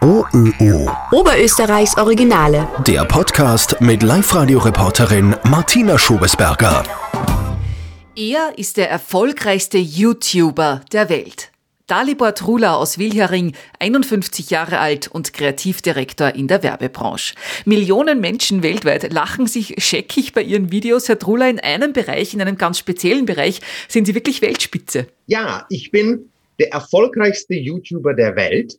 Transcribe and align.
OÖO. 0.00 0.90
Oberösterreichs 1.12 1.96
Originale. 1.96 2.68
Der 2.86 3.04
Podcast 3.04 3.80
mit 3.80 4.02
Live-Radio-Reporterin 4.02 5.36
Martina 5.44 5.98
Schobesberger. 5.98 6.82
Er 8.16 8.52
ist 8.56 8.76
der 8.76 8.90
erfolgreichste 8.90 9.78
YouTuber 9.78 10.80
der 10.92 11.08
Welt. 11.08 11.52
Dalibor 11.86 12.34
Trula 12.34 12.74
aus 12.74 12.98
Wilhering, 12.98 13.54
51 13.78 14.50
Jahre 14.50 14.78
alt 14.78 15.08
und 15.08 15.32
Kreativdirektor 15.32 16.34
in 16.34 16.48
der 16.48 16.62
Werbebranche. 16.62 17.34
Millionen 17.64 18.20
Menschen 18.20 18.62
weltweit 18.62 19.12
lachen 19.12 19.46
sich 19.46 19.74
scheckig 19.78 20.32
bei 20.32 20.42
ihren 20.42 20.72
Videos. 20.72 21.08
Herr 21.08 21.18
Trula, 21.18 21.48
in 21.48 21.60
einem 21.60 21.92
Bereich, 21.92 22.34
in 22.34 22.40
einem 22.40 22.56
ganz 22.58 22.78
speziellen 22.78 23.26
Bereich, 23.26 23.60
sind 23.88 24.06
Sie 24.06 24.14
wirklich 24.14 24.42
Weltspitze. 24.42 25.06
Ja, 25.26 25.66
ich 25.68 25.90
bin 25.90 26.30
der 26.58 26.72
erfolgreichste 26.72 27.54
YouTuber 27.54 28.14
der 28.14 28.36
Welt 28.36 28.78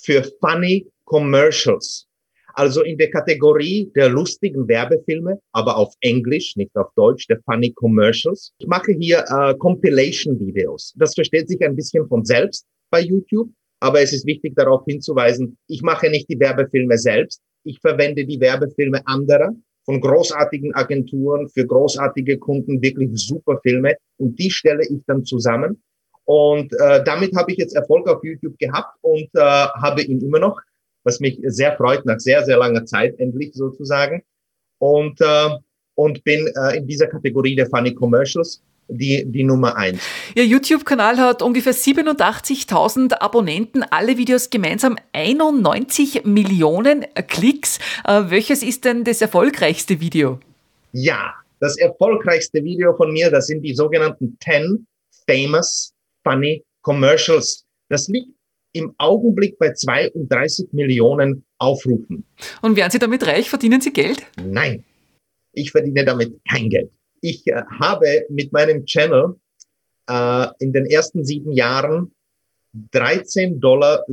für 0.00 0.22
Funny 0.40 0.86
Commercials. 1.04 2.06
Also 2.54 2.82
in 2.82 2.96
der 2.98 3.10
Kategorie 3.10 3.90
der 3.96 4.08
lustigen 4.08 4.68
Werbefilme, 4.68 5.40
aber 5.52 5.76
auf 5.76 5.92
Englisch, 6.00 6.54
nicht 6.56 6.74
auf 6.76 6.86
Deutsch, 6.94 7.26
der 7.26 7.40
Funny 7.44 7.72
Commercials. 7.72 8.52
Ich 8.58 8.68
mache 8.68 8.92
hier 8.92 9.24
äh, 9.28 9.54
Compilation-Videos. 9.58 10.94
Das 10.96 11.14
versteht 11.14 11.48
sich 11.48 11.60
ein 11.62 11.74
bisschen 11.74 12.06
von 12.06 12.24
selbst 12.24 12.64
bei 12.90 13.00
YouTube, 13.00 13.50
aber 13.80 14.00
es 14.00 14.12
ist 14.12 14.24
wichtig 14.24 14.54
darauf 14.54 14.84
hinzuweisen, 14.86 15.58
ich 15.66 15.82
mache 15.82 16.08
nicht 16.08 16.28
die 16.28 16.38
Werbefilme 16.38 16.96
selbst. 16.96 17.42
Ich 17.64 17.80
verwende 17.80 18.24
die 18.24 18.38
Werbefilme 18.38 19.04
anderer 19.06 19.52
von 19.84 20.00
großartigen 20.00 20.74
Agenturen 20.74 21.48
für 21.48 21.66
großartige 21.66 22.38
Kunden, 22.38 22.80
wirklich 22.80 23.10
super 23.14 23.58
Filme 23.62 23.96
und 24.18 24.38
die 24.38 24.50
stelle 24.50 24.86
ich 24.88 25.02
dann 25.06 25.24
zusammen. 25.24 25.82
Und 26.24 26.72
äh, 26.80 27.04
damit 27.04 27.36
habe 27.36 27.52
ich 27.52 27.58
jetzt 27.58 27.76
Erfolg 27.76 28.08
auf 28.08 28.24
YouTube 28.24 28.58
gehabt 28.58 28.96
und 29.02 29.28
äh, 29.34 29.40
habe 29.40 30.02
ihn 30.02 30.20
immer 30.20 30.38
noch 30.38 30.60
was 31.04 31.20
mich 31.20 31.38
sehr 31.44 31.76
freut, 31.76 32.04
nach 32.04 32.18
sehr, 32.18 32.44
sehr 32.44 32.56
langer 32.56 32.84
Zeit 32.86 33.18
endlich 33.20 33.54
sozusagen. 33.54 34.22
Und, 34.78 35.20
äh, 35.20 35.50
und 35.94 36.24
bin 36.24 36.50
äh, 36.56 36.76
in 36.76 36.86
dieser 36.86 37.06
Kategorie 37.06 37.54
der 37.54 37.68
Funny 37.68 37.94
Commercials 37.94 38.60
die, 38.88 39.24
die 39.26 39.44
Nummer 39.44 39.76
eins. 39.76 40.00
Ihr 40.34 40.44
YouTube-Kanal 40.44 41.16
hat 41.18 41.40
ungefähr 41.40 41.72
87.000 41.72 43.14
Abonnenten, 43.14 43.82
alle 43.82 44.18
Videos 44.18 44.50
gemeinsam 44.50 44.98
91 45.12 46.24
Millionen 46.24 47.06
Klicks. 47.28 47.78
Äh, 48.06 48.24
welches 48.28 48.62
ist 48.62 48.84
denn 48.84 49.04
das 49.04 49.22
erfolgreichste 49.22 50.00
Video? 50.00 50.38
Ja, 50.92 51.34
das 51.60 51.78
erfolgreichste 51.78 52.62
Video 52.62 52.94
von 52.94 53.12
mir, 53.12 53.30
das 53.30 53.46
sind 53.46 53.62
die 53.62 53.74
sogenannten 53.74 54.36
10 54.42 54.86
Famous 55.26 55.93
Funny 56.24 56.64
Commercials. 56.82 57.64
Das 57.88 58.08
liegt 58.08 58.30
im 58.72 58.94
Augenblick 58.98 59.58
bei 59.58 59.72
32 59.72 60.72
Millionen 60.72 61.44
Aufrufen. 61.58 62.24
Und 62.60 62.76
werden 62.76 62.90
Sie 62.90 62.98
damit 62.98 63.26
reich? 63.26 63.48
Verdienen 63.48 63.80
Sie 63.80 63.92
Geld? 63.92 64.26
Nein, 64.42 64.84
ich 65.52 65.70
verdiene 65.70 66.04
damit 66.04 66.40
kein 66.48 66.68
Geld. 66.68 66.90
Ich 67.20 67.46
äh, 67.46 67.62
habe 67.78 68.26
mit 68.28 68.52
meinem 68.52 68.84
Channel 68.84 69.36
äh, 70.08 70.46
in 70.58 70.72
den 70.72 70.86
ersten 70.86 71.24
sieben 71.24 71.52
Jahren 71.52 72.12
13,56 72.92 73.60
Dollar 73.60 74.04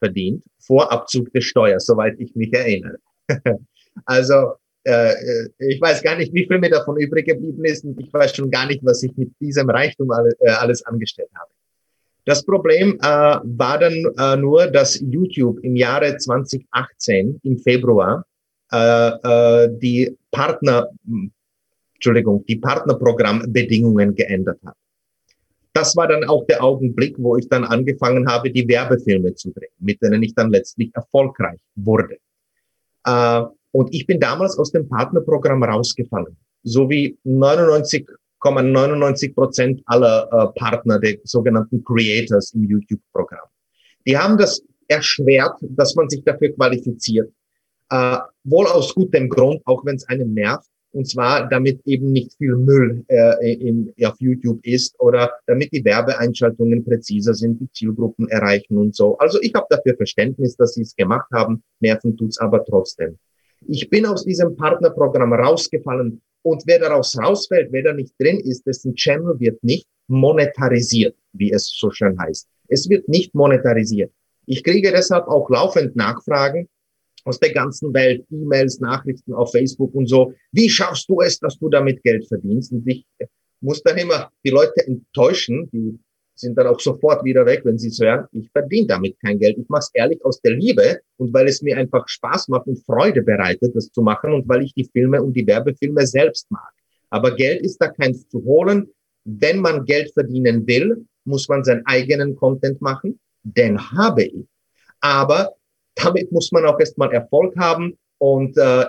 verdient, 0.00 0.42
vor 0.58 0.90
Abzug 0.90 1.32
der 1.32 1.40
Steuer, 1.40 1.78
soweit 1.78 2.18
ich 2.18 2.34
mich 2.34 2.52
erinnere. 2.52 2.98
also 4.04 4.54
äh, 4.84 5.12
äh, 5.12 5.48
ich 5.58 5.80
weiß 5.80 6.02
gar 6.02 6.16
nicht, 6.16 6.32
wie 6.32 6.46
viel 6.46 6.58
mir 6.58 6.70
davon 6.70 6.96
übrig 6.96 7.26
geblieben 7.26 7.64
ist 7.64 7.84
und 7.84 8.00
ich 8.00 8.12
weiß 8.12 8.34
schon 8.34 8.50
gar 8.50 8.66
nicht, 8.66 8.84
was 8.84 9.02
ich 9.02 9.14
mit 9.16 9.30
diesem 9.38 9.68
Reichtum 9.68 10.10
äh, 10.10 10.50
alles 10.50 10.84
angestellt 10.86 11.30
habe. 11.34 11.50
Das 12.24 12.44
Problem 12.44 12.98
äh, 13.02 13.06
war 13.06 13.78
dann 13.78 14.40
nur, 14.40 14.66
dass 14.66 15.00
YouTube 15.00 15.58
im 15.60 15.74
Jahre 15.74 16.16
2018, 16.16 17.40
im 17.42 17.58
Februar, 17.58 18.24
die 18.72 20.16
Partner, 20.30 20.88
Entschuldigung, 21.94 22.44
die 22.46 22.56
Partnerprogrammbedingungen 22.56 24.14
geändert 24.14 24.60
hat. 24.64 24.76
Das 25.72 25.96
war 25.96 26.06
dann 26.06 26.22
auch 26.22 26.46
der 26.46 26.62
Augenblick, 26.62 27.16
wo 27.18 27.36
ich 27.36 27.48
dann 27.48 27.64
angefangen 27.64 28.28
habe, 28.28 28.52
die 28.52 28.68
Werbefilme 28.68 29.34
zu 29.34 29.50
drehen, 29.50 29.72
mit 29.80 30.00
denen 30.00 30.22
ich 30.22 30.34
dann 30.34 30.50
letztlich 30.50 30.94
erfolgreich 30.94 31.58
wurde. 31.74 32.18
Äh, 33.04 33.42
und 33.72 33.94
ich 33.94 34.06
bin 34.06 34.20
damals 34.20 34.58
aus 34.58 34.72
dem 34.72 34.88
Partnerprogramm 34.88 35.62
rausgefallen, 35.62 36.36
so 36.62 36.88
wie 36.88 37.18
99 37.24 38.06
99 38.42 39.34
Prozent 39.34 39.82
aller 39.86 40.28
äh, 40.32 40.58
Partner 40.58 40.98
der 40.98 41.18
sogenannten 41.24 41.84
Creators 41.84 42.54
im 42.54 42.64
YouTube-Programm. 42.64 43.46
Die 44.06 44.16
haben 44.16 44.38
das 44.38 44.62
erschwert, 44.88 45.58
dass 45.60 45.94
man 45.94 46.08
sich 46.08 46.24
dafür 46.24 46.52
qualifiziert. 46.54 47.30
Äh, 47.90 48.18
wohl 48.44 48.66
aus 48.66 48.94
gutem 48.94 49.28
Grund, 49.28 49.60
auch 49.66 49.84
wenn 49.84 49.96
es 49.96 50.08
einen 50.08 50.32
nervt. 50.34 50.66
Und 50.92 51.06
zwar, 51.08 51.48
damit 51.48 51.80
eben 51.86 52.10
nicht 52.10 52.34
viel 52.36 52.56
Müll 52.56 53.04
äh, 53.06 53.52
in, 53.52 53.92
auf 54.04 54.16
YouTube 54.18 54.58
ist 54.66 54.98
oder 54.98 55.30
damit 55.46 55.72
die 55.72 55.84
Werbeeinschaltungen 55.84 56.84
präziser 56.84 57.32
sind, 57.32 57.60
die 57.60 57.70
Zielgruppen 57.70 58.26
erreichen 58.28 58.76
und 58.76 58.96
so. 58.96 59.16
Also 59.18 59.40
ich 59.40 59.54
habe 59.54 59.66
dafür 59.70 59.94
Verständnis, 59.94 60.56
dass 60.56 60.74
sie 60.74 60.82
es 60.82 60.96
gemacht 60.96 61.30
haben. 61.32 61.62
Nerven 61.78 62.16
tut's 62.16 62.38
aber 62.38 62.64
trotzdem. 62.64 63.18
Ich 63.66 63.88
bin 63.90 64.06
aus 64.06 64.24
diesem 64.24 64.56
Partnerprogramm 64.56 65.32
rausgefallen, 65.32 66.20
und 66.42 66.62
wer 66.66 66.78
daraus 66.78 67.18
rausfällt, 67.18 67.70
wer 67.70 67.82
da 67.82 67.92
nicht 67.92 68.14
drin 68.18 68.40
ist, 68.40 68.66
dessen 68.66 68.94
Channel 68.94 69.38
wird 69.38 69.62
nicht 69.62 69.86
monetarisiert, 70.08 71.14
wie 71.34 71.52
es 71.52 71.70
so 71.78 71.90
schön 71.90 72.18
heißt. 72.18 72.48
Es 72.68 72.88
wird 72.88 73.08
nicht 73.08 73.34
monetarisiert. 73.34 74.10
Ich 74.46 74.64
kriege 74.64 74.90
deshalb 74.90 75.28
auch 75.28 75.48
laufend 75.50 75.96
Nachfragen 75.96 76.68
aus 77.24 77.38
der 77.38 77.52
ganzen 77.52 77.92
Welt, 77.92 78.24
E-Mails, 78.30 78.80
Nachrichten 78.80 79.34
auf 79.34 79.52
Facebook 79.52 79.94
und 79.94 80.08
so. 80.08 80.32
Wie 80.52 80.70
schaffst 80.70 81.08
du 81.10 81.20
es, 81.20 81.38
dass 81.38 81.58
du 81.58 81.68
damit 81.68 82.02
Geld 82.02 82.26
verdienst? 82.26 82.72
Und 82.72 82.88
ich 82.88 83.04
muss 83.60 83.82
dann 83.82 83.98
immer 83.98 84.30
die 84.44 84.50
Leute 84.50 84.86
enttäuschen, 84.86 85.68
die 85.72 85.98
sind 86.40 86.56
dann 86.56 86.66
auch 86.66 86.80
sofort 86.80 87.24
wieder 87.24 87.44
weg, 87.46 87.62
wenn 87.64 87.78
sie 87.78 87.88
es 87.88 88.00
hören. 88.00 88.26
Ich 88.32 88.50
verdiene 88.50 88.86
damit 88.86 89.20
kein 89.20 89.38
Geld. 89.38 89.58
Ich 89.58 89.68
mache 89.68 89.80
es 89.80 89.90
ehrlich 89.94 90.24
aus 90.24 90.40
der 90.40 90.54
Liebe 90.54 91.00
und 91.16 91.32
weil 91.32 91.46
es 91.46 91.62
mir 91.62 91.76
einfach 91.76 92.06
Spaß 92.08 92.48
macht 92.48 92.66
und 92.66 92.84
Freude 92.84 93.22
bereitet, 93.22 93.74
das 93.74 93.90
zu 93.90 94.02
machen 94.02 94.32
und 94.32 94.48
weil 94.48 94.62
ich 94.62 94.74
die 94.74 94.88
Filme 94.92 95.22
und 95.22 95.34
die 95.34 95.46
Werbefilme 95.46 96.06
selbst 96.06 96.50
mag. 96.50 96.72
Aber 97.10 97.34
Geld 97.34 97.62
ist 97.62 97.78
da 97.78 97.88
keins 97.88 98.28
zu 98.28 98.42
holen. 98.44 98.88
Wenn 99.24 99.60
man 99.60 99.84
Geld 99.84 100.12
verdienen 100.12 100.66
will, 100.66 101.04
muss 101.24 101.48
man 101.48 101.62
seinen 101.64 101.84
eigenen 101.86 102.36
Content 102.36 102.80
machen. 102.80 103.20
Den 103.42 103.78
habe 103.92 104.24
ich. 104.24 104.46
Aber 105.00 105.54
damit 105.94 106.30
muss 106.32 106.50
man 106.52 106.64
auch 106.64 106.78
erstmal 106.78 107.12
Erfolg 107.12 107.56
haben 107.56 107.98
und 108.20 108.58
äh, 108.58 108.84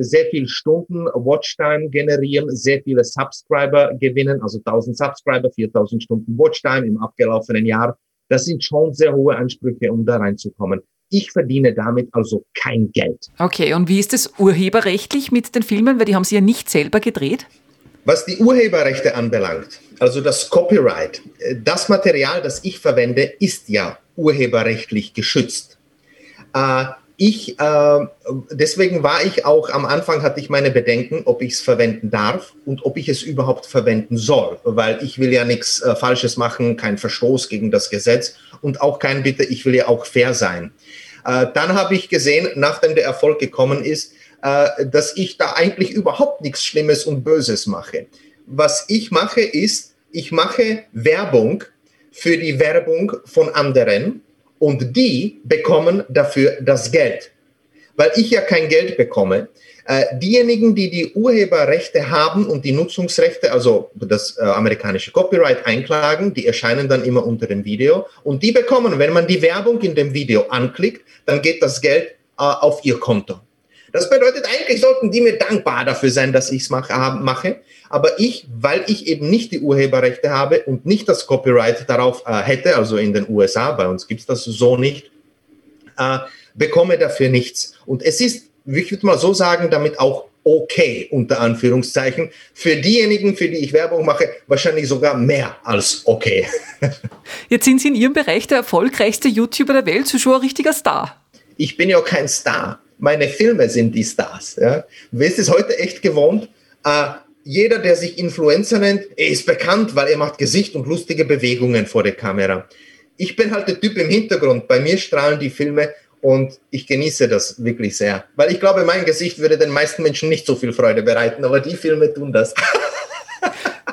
sehr 0.00 0.24
viel 0.30 0.48
Stunden 0.48 1.04
Watchtime 1.04 1.90
generieren, 1.90 2.48
sehr 2.50 2.82
viele 2.82 3.04
Subscriber 3.04 3.92
gewinnen, 4.00 4.40
also 4.40 4.60
1000 4.64 4.96
Subscriber, 4.96 5.50
4000 5.50 6.02
Stunden 6.02 6.38
Watchtime 6.38 6.86
im 6.86 6.96
abgelaufenen 6.96 7.66
Jahr. 7.66 7.98
Das 8.30 8.46
sind 8.46 8.64
schon 8.64 8.94
sehr 8.94 9.14
hohe 9.14 9.36
Ansprüche, 9.36 9.92
um 9.92 10.06
da 10.06 10.16
reinzukommen. 10.16 10.80
Ich 11.10 11.30
verdiene 11.32 11.74
damit 11.74 12.08
also 12.12 12.46
kein 12.54 12.90
Geld. 12.92 13.28
Okay, 13.38 13.74
und 13.74 13.90
wie 13.90 13.98
ist 13.98 14.14
es 14.14 14.32
urheberrechtlich 14.38 15.30
mit 15.30 15.54
den 15.54 15.62
Filmen? 15.62 15.98
Weil 15.98 16.06
die 16.06 16.14
haben 16.14 16.24
Sie 16.24 16.36
ja 16.36 16.40
nicht 16.40 16.70
selber 16.70 17.00
gedreht. 17.00 17.46
Was 18.06 18.24
die 18.24 18.38
Urheberrechte 18.38 19.14
anbelangt, 19.14 19.80
also 20.00 20.22
das 20.22 20.48
Copyright, 20.48 21.20
das 21.62 21.90
Material, 21.90 22.40
das 22.40 22.64
ich 22.64 22.78
verwende, 22.78 23.34
ist 23.38 23.68
ja 23.68 23.98
urheberrechtlich 24.16 25.12
geschützt. 25.12 25.78
Äh, 26.54 26.84
ich, 27.16 27.58
äh, 27.58 28.06
deswegen 28.50 29.02
war 29.02 29.24
ich 29.24 29.44
auch 29.44 29.70
am 29.70 29.84
Anfang 29.84 30.22
hatte 30.22 30.40
ich 30.40 30.50
meine 30.50 30.70
Bedenken, 30.70 31.22
ob 31.24 31.42
ich 31.42 31.54
es 31.54 31.60
verwenden 31.60 32.10
darf 32.10 32.54
und 32.64 32.84
ob 32.84 32.96
ich 32.96 33.08
es 33.08 33.22
überhaupt 33.22 33.66
verwenden 33.66 34.16
soll, 34.16 34.58
weil 34.64 35.02
ich 35.02 35.18
will 35.18 35.32
ja 35.32 35.44
nichts 35.44 35.80
äh, 35.82 35.94
Falsches 35.94 36.36
machen, 36.36 36.76
kein 36.76 36.98
Verstoß 36.98 37.48
gegen 37.48 37.70
das 37.70 37.90
Gesetz 37.90 38.34
und 38.60 38.80
auch 38.80 38.98
kein 38.98 39.22
Bitte, 39.22 39.44
ich 39.44 39.64
will 39.64 39.74
ja 39.74 39.88
auch 39.88 40.06
fair 40.06 40.34
sein. 40.34 40.72
Äh, 41.24 41.46
dann 41.54 41.74
habe 41.74 41.94
ich 41.94 42.08
gesehen, 42.08 42.48
nachdem 42.54 42.94
der 42.94 43.04
Erfolg 43.04 43.38
gekommen 43.38 43.84
ist, 43.84 44.12
äh, 44.42 44.86
dass 44.86 45.16
ich 45.16 45.36
da 45.36 45.52
eigentlich 45.52 45.90
überhaupt 45.90 46.40
nichts 46.40 46.64
Schlimmes 46.64 47.04
und 47.04 47.22
Böses 47.22 47.66
mache. 47.66 48.06
Was 48.46 48.86
ich 48.88 49.10
mache 49.10 49.40
ist, 49.40 49.94
ich 50.10 50.32
mache 50.32 50.84
Werbung 50.92 51.64
für 52.10 52.36
die 52.36 52.58
Werbung 52.58 53.12
von 53.24 53.48
anderen 53.50 54.22
und 54.62 54.96
die 54.96 55.40
bekommen 55.42 56.04
dafür 56.08 56.58
das 56.60 56.92
Geld. 56.92 57.32
Weil 57.96 58.12
ich 58.14 58.30
ja 58.30 58.42
kein 58.42 58.68
Geld 58.68 58.96
bekomme. 58.96 59.48
Äh, 59.86 60.04
diejenigen, 60.20 60.76
die 60.76 60.88
die 60.88 61.14
Urheberrechte 61.14 62.08
haben 62.08 62.46
und 62.46 62.64
die 62.64 62.70
Nutzungsrechte, 62.70 63.50
also 63.50 63.90
das 63.96 64.38
äh, 64.38 64.42
amerikanische 64.42 65.10
Copyright 65.10 65.66
einklagen, 65.66 66.32
die 66.32 66.46
erscheinen 66.46 66.88
dann 66.88 67.04
immer 67.04 67.26
unter 67.26 67.48
dem 67.48 67.64
Video 67.64 68.06
und 68.22 68.44
die 68.44 68.52
bekommen, 68.52 69.00
wenn 69.00 69.12
man 69.12 69.26
die 69.26 69.42
Werbung 69.42 69.80
in 69.80 69.96
dem 69.96 70.14
Video 70.14 70.42
anklickt, 70.42 71.02
dann 71.26 71.42
geht 71.42 71.60
das 71.60 71.80
Geld 71.80 72.10
äh, 72.10 72.14
auf 72.36 72.84
ihr 72.84 73.00
Konto. 73.00 73.40
Das 73.92 74.08
bedeutet, 74.08 74.46
eigentlich 74.46 74.80
sollten 74.80 75.10
die 75.10 75.20
mir 75.20 75.38
dankbar 75.38 75.84
dafür 75.84 76.10
sein, 76.10 76.32
dass 76.32 76.50
ich 76.50 76.62
es 76.62 76.70
mache, 76.70 76.92
mache. 77.20 77.60
Aber 77.90 78.18
ich, 78.18 78.46
weil 78.58 78.82
ich 78.86 79.06
eben 79.06 79.28
nicht 79.28 79.52
die 79.52 79.60
Urheberrechte 79.60 80.30
habe 80.30 80.62
und 80.62 80.86
nicht 80.86 81.08
das 81.08 81.26
Copyright 81.26 81.88
darauf 81.88 82.22
äh, 82.26 82.42
hätte, 82.42 82.76
also 82.76 82.96
in 82.96 83.12
den 83.12 83.28
USA, 83.28 83.72
bei 83.72 83.86
uns 83.86 84.08
gibt's 84.08 84.24
das 84.24 84.44
so 84.44 84.78
nicht, 84.78 85.10
äh, 85.98 86.18
bekomme 86.54 86.96
dafür 86.96 87.28
nichts. 87.28 87.74
Und 87.84 88.02
es 88.02 88.20
ist, 88.20 88.48
ich 88.64 88.90
würde 88.90 89.04
mal 89.04 89.18
so 89.18 89.34
sagen, 89.34 89.70
damit 89.70 90.00
auch 90.00 90.24
okay, 90.44 91.08
unter 91.10 91.40
Anführungszeichen. 91.40 92.30
Für 92.54 92.76
diejenigen, 92.76 93.36
für 93.36 93.48
die 93.48 93.58
ich 93.58 93.72
Werbung 93.72 94.04
mache, 94.04 94.28
wahrscheinlich 94.46 94.88
sogar 94.88 95.16
mehr 95.16 95.56
als 95.64 96.02
okay. 96.04 96.46
Jetzt 97.48 97.64
sind 97.64 97.80
Sie 97.80 97.88
in 97.88 97.94
Ihrem 97.94 98.12
Bereich 98.12 98.46
der 98.46 98.58
erfolgreichste 98.58 99.28
YouTuber 99.28 99.72
der 99.74 99.86
Welt, 99.86 100.08
so 100.08 100.18
schon 100.18 100.34
ein 100.34 100.40
richtiger 100.40 100.72
Star. 100.72 101.22
Ich 101.56 101.76
bin 101.76 101.88
ja 101.88 102.00
kein 102.00 102.28
Star. 102.28 102.81
Meine 103.02 103.26
Filme 103.26 103.68
sind 103.68 103.96
die 103.96 104.04
Stars. 104.04 104.54
Ja. 104.60 104.84
Wer 105.10 105.26
ist 105.26 105.40
es 105.40 105.50
heute 105.50 105.76
echt 105.76 106.02
gewohnt? 106.02 106.48
Äh, 106.84 107.06
jeder, 107.42 107.80
der 107.80 107.96
sich 107.96 108.16
Influencer 108.16 108.78
nennt, 108.78 109.02
ist 109.16 109.44
bekannt, 109.44 109.96
weil 109.96 110.06
er 110.06 110.16
macht 110.16 110.38
Gesicht 110.38 110.76
und 110.76 110.86
lustige 110.86 111.24
Bewegungen 111.24 111.86
vor 111.86 112.04
der 112.04 112.12
Kamera. 112.12 112.68
Ich 113.16 113.34
bin 113.34 113.50
halt 113.50 113.66
der 113.66 113.80
Typ 113.80 113.98
im 113.98 114.08
Hintergrund. 114.08 114.68
Bei 114.68 114.78
mir 114.78 114.96
strahlen 114.98 115.40
die 115.40 115.50
Filme 115.50 115.92
und 116.20 116.60
ich 116.70 116.86
genieße 116.86 117.26
das 117.26 117.64
wirklich 117.64 117.96
sehr. 117.96 118.24
Weil 118.36 118.52
ich 118.52 118.60
glaube, 118.60 118.84
mein 118.84 119.04
Gesicht 119.04 119.40
würde 119.40 119.58
den 119.58 119.70
meisten 119.70 120.04
Menschen 120.04 120.28
nicht 120.28 120.46
so 120.46 120.54
viel 120.54 120.72
Freude 120.72 121.02
bereiten, 121.02 121.44
aber 121.44 121.58
die 121.58 121.74
Filme 121.74 122.14
tun 122.14 122.32
das. 122.32 122.54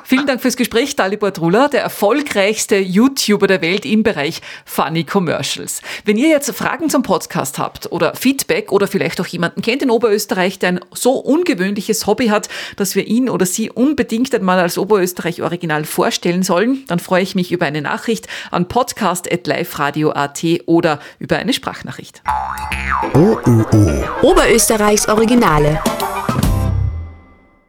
Vielen 0.10 0.26
Dank 0.26 0.42
fürs 0.42 0.58
Gespräch, 0.58 0.96
Dalibor 0.96 1.32
Trula, 1.32 1.68
der 1.68 1.84
erfolgreichste 1.84 2.78
YouTuber 2.78 3.46
der 3.46 3.62
Welt 3.62 3.86
im 3.86 4.02
Bereich 4.02 4.42
Funny 4.66 5.04
Commercials. 5.04 5.84
Wenn 6.04 6.18
ihr 6.18 6.30
jetzt 6.30 6.50
Fragen 6.50 6.90
zum 6.90 7.04
Podcast 7.04 7.60
habt 7.60 7.92
oder 7.92 8.16
Feedback 8.16 8.72
oder 8.72 8.88
vielleicht 8.88 9.22
auch 9.22 9.28
jemanden 9.28 9.62
kennt 9.62 9.84
in 9.84 9.92
Oberösterreich, 9.92 10.58
der 10.58 10.70
ein 10.70 10.80
so 10.96 11.12
ungewöhnliches 11.12 12.08
Hobby 12.08 12.30
hat, 12.30 12.50
dass 12.76 12.96
wir 12.96 13.06
ihn 13.06 13.30
oder 13.30 13.46
sie 13.46 13.70
unbedingt 13.70 14.34
einmal 14.34 14.58
als 14.58 14.80
Oberösterreich 14.80 15.44
Original 15.44 15.86
vorstellen 15.86 16.42
sollen, 16.42 16.86
dann 16.88 16.98
freue 16.98 17.22
ich 17.22 17.36
mich 17.36 17.52
über 17.52 17.68
eine 17.68 17.84
Nachricht 17.84 18.28
an 18.50 18.68
podcast.liferadio.at 18.68 20.44
oder 20.66 21.00
über 21.20 21.36
eine 21.36 21.54
Sprachnachricht. 21.54 22.24
OÖO. 23.14 24.08
Oberösterreichs 24.24 25.08
Originale. 25.08 25.80